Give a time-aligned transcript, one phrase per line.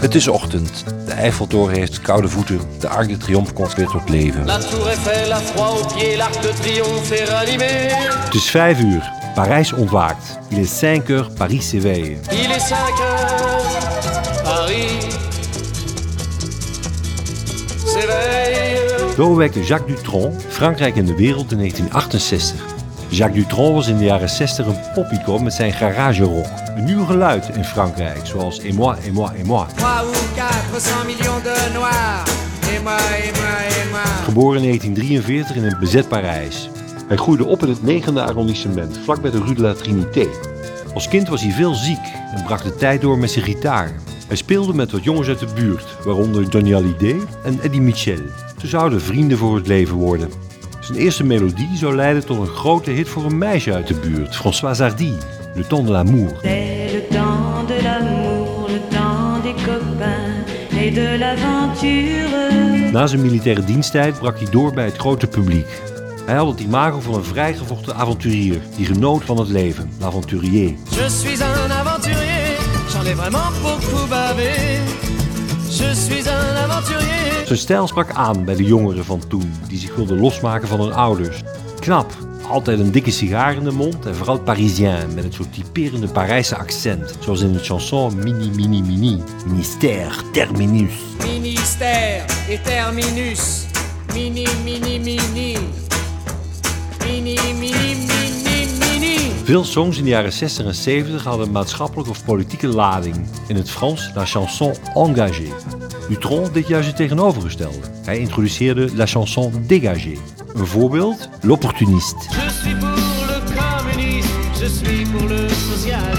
[0.00, 0.84] Het is ochtend.
[1.06, 2.60] De Eiffeltoren heeft koude voeten.
[2.78, 4.48] De Arc de Triomphe komt weer tot leven.
[8.24, 9.10] Het is vijf uur.
[9.34, 10.38] Parijs ontwaakt.
[10.48, 12.18] Il est 5 heures, Paris s'éveille.
[12.30, 14.98] Il est 5 heures, Paris
[17.84, 18.58] s'éveille.
[19.16, 22.77] Zo wekte Jacques Dutronc Frankrijk in de wereld in 1968.
[23.10, 26.46] Jacques Dutronc was in de jaren 60 een popico met zijn garagerock.
[26.76, 29.66] Een nieuw geluid in Frankrijk, zoals Et moi, et moi, et moi.
[29.74, 30.14] 3 ou
[30.72, 32.30] 400 millions de noirs.
[32.74, 34.24] Et moi, et moi, et moi.
[34.24, 36.70] Geboren in 1943 in een bezet Parijs.
[37.06, 40.26] Hij groeide op in het negende arrondissement, vlakbij de Rue de la Trinité.
[40.94, 43.92] Als kind was hij veel ziek en bracht de tijd door met zijn gitaar.
[44.26, 48.22] Hij speelde met wat jongens uit de buurt, waaronder Johnny Hallyday en Eddie Mitchell.
[48.60, 50.47] Ze zouden vrienden voor het leven worden.
[50.88, 54.36] Zijn eerste melodie zou leiden tot een grote hit voor een meisje uit de buurt,
[54.36, 55.12] Françoise Hardy,
[55.54, 56.28] Le Temps de l'Amour.
[56.42, 62.90] C'est le temps de l'amour, le temps des copains et de l'aventure.
[62.92, 65.66] Na zijn militaire diensttijd brak hij door bij het grote publiek.
[66.26, 70.74] Hij had het imago van een vrijgevochten avonturier die genoot van het leven, l'aventurier.
[70.90, 72.58] Je suis un aventurier,
[72.92, 74.78] j'en ai vraiment beaucoup bavé.
[75.70, 77.46] Je suis un aventurier.
[77.46, 80.92] Zijn stijl sprak aan bij de jongeren van toen, die zich wilden losmaken van hun
[80.92, 81.42] ouders.
[81.78, 82.12] Knap,
[82.50, 86.56] altijd een dikke sigaar in de mond en vooral parisien met een soort typerende Parijse
[86.56, 90.92] accent, zoals in de chanson Mini Mini Mini, Mystère Terminus.
[91.18, 93.66] Ministère et terminus.
[94.14, 94.46] Mini.
[94.64, 95.58] Mini, mini, mini,
[97.58, 97.87] mini.
[99.48, 103.16] Veel songs in de jaren 60 en 70 hadden een maatschappelijke of politieke lading.
[103.46, 105.52] In het Frans la chanson engagée.
[106.08, 107.78] Dutronc deed juist het tegenovergestelde.
[108.04, 110.18] Hij introduceerde la chanson dégagée.
[110.54, 112.16] Een voorbeeld, l'opportuniste.
[112.30, 112.88] Je suis pour
[113.26, 114.28] le communisme,
[114.60, 116.17] je suis pour le socialisme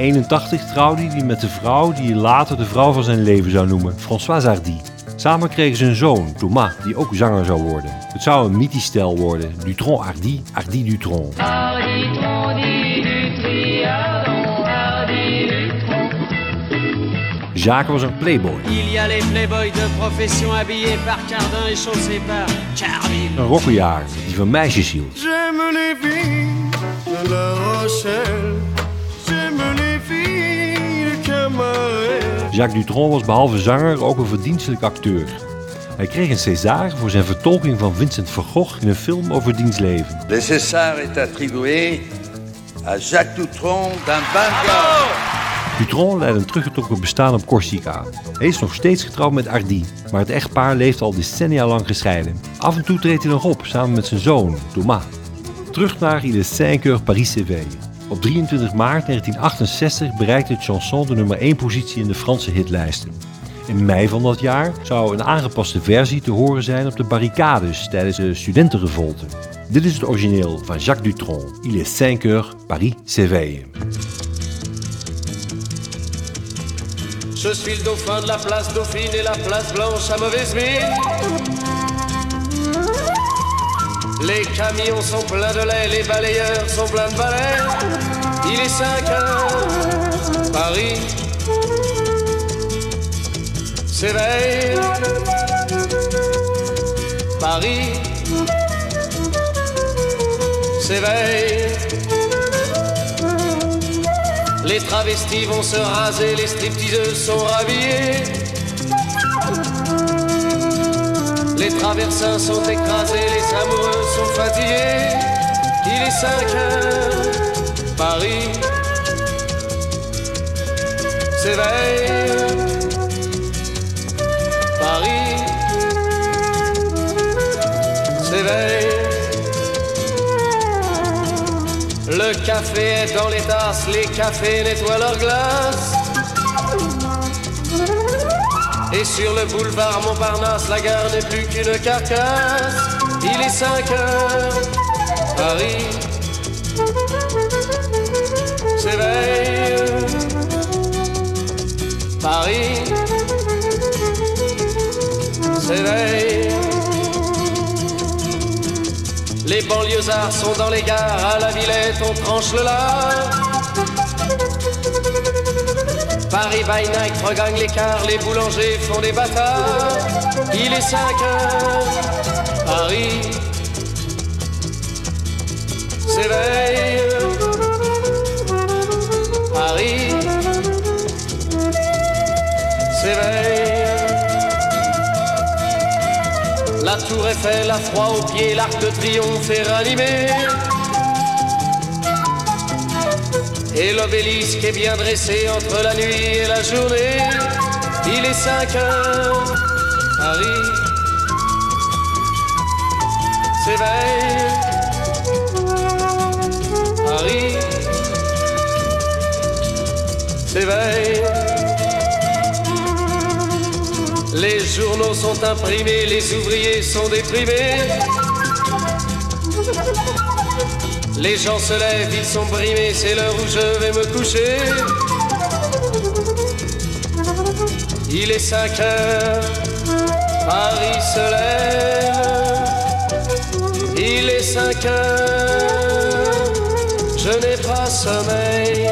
[0.00, 3.66] 1981 trouwde hij met de vrouw die hij later de vrouw van zijn leven zou
[3.66, 4.74] noemen, Françoise Hardy.
[5.16, 7.90] Samen kregen ze een zoon, Thomas, die ook zanger zou worden.
[8.12, 11.32] Het zou een mythisch stel worden, Dutronc Hardy, Hardy Dutronc.
[17.54, 21.78] Jacques was een playboy, Il y a les playboys de profession habillés par Cardin et
[21.78, 22.46] chaussés par
[23.36, 25.18] een rokkenjager die van meisjes hield.
[25.18, 26.70] J'aime les filles
[27.04, 28.69] de La Rochelle.
[32.50, 35.26] Jacques Dutronc was behalve zanger ook een verdienstelijk acteur.
[35.96, 39.56] Hij kreeg een César voor zijn vertolking van Vincent van Gogh in een film over
[39.56, 40.24] diens leven.
[40.28, 41.98] Le César est attribué
[42.86, 45.28] à Jacques Doutron d'un Bangor.
[45.78, 48.04] Dutronc leidt een teruggetrokken bestaan op Corsica.
[48.38, 52.40] Hij is nog steeds getrouwd met Hardy, maar het echtpaar leeft al decennia lang gescheiden.
[52.58, 55.04] Af en toe treedt hij nog op, samen met zijn zoon, Thomas.
[55.70, 57.89] Terug naar Il est 5 heures Paris s'éveille.
[58.10, 63.12] Op 23 maart 1968 bereikte het chanson de nummer 1 positie in de Franse hitlijsten.
[63.66, 67.88] In mei van dat jaar zou een aangepaste versie te horen zijn op de barricades
[67.88, 69.24] tijdens de studentenrevolte.
[69.68, 71.64] Dit is het origineel van Jacques Dutronc.
[71.64, 73.66] Il est 5 heures Paris s'éveille.
[77.34, 81.69] Je suis le dauphin de la place Dauphine et la place Blanche à mauvaise.
[84.22, 87.56] Les camions sont pleins de lait, les balayeurs sont pleins de balais.
[88.46, 91.00] Il est 5 heures, Paris
[94.00, 94.78] s'éveille.
[97.38, 97.92] Paris
[100.80, 101.68] s'éveille.
[104.64, 108.22] Les travestis vont se raser, les stripteaseuses sont rhabillées.
[111.60, 115.14] Les traversins sont écrasés, les amoureux sont fatigués.
[115.84, 117.26] Il est 5 heures,
[117.98, 118.48] Paris
[121.42, 122.08] s'éveille.
[124.80, 125.36] Paris
[128.22, 128.88] s'éveille.
[132.08, 135.92] Le café est dans les tasses, les cafés nettoient leurs glaces.
[138.92, 142.74] Et sur le boulevard Montparnasse, la gare n'est plus qu'une carcasse.
[143.22, 144.52] Il est 5 heures,
[145.36, 145.86] Paris
[148.80, 149.60] s'éveille.
[152.20, 152.84] Paris
[155.60, 156.50] s'éveille.
[159.46, 163.49] Les banlieusards sont dans les gares, à la Villette on tranche le lard.
[166.30, 169.98] Paris by night regagne l'écart, les boulangers font des bâtards.
[170.54, 171.84] Il est 5 heures,
[172.66, 173.20] Paris
[176.06, 177.00] s'éveille.
[179.52, 180.14] Paris
[183.00, 183.60] s'éveille.
[186.84, 190.26] La tour Eiffel a froid aux pieds, l'arc de triomphe est rallumé.
[193.82, 197.16] Et l'obélisque est bien dressé entre la nuit et la journée.
[198.06, 199.54] Il est 5 heures,
[200.18, 200.44] Paris
[203.64, 204.50] s'éveille.
[207.06, 207.56] Paris
[210.46, 211.22] s'éveille.
[214.34, 217.76] Les journaux sont imprimés, les ouvriers sont déprimés.
[221.20, 224.56] Les gens se lèvent, ils sont brimés, c'est l'heure où je vais me coucher.
[228.10, 229.44] Il est 5 heures,
[230.48, 232.60] Paris se lève.
[233.96, 236.52] Il est 5 heures,
[237.18, 238.88] je n'ai pas sommeil.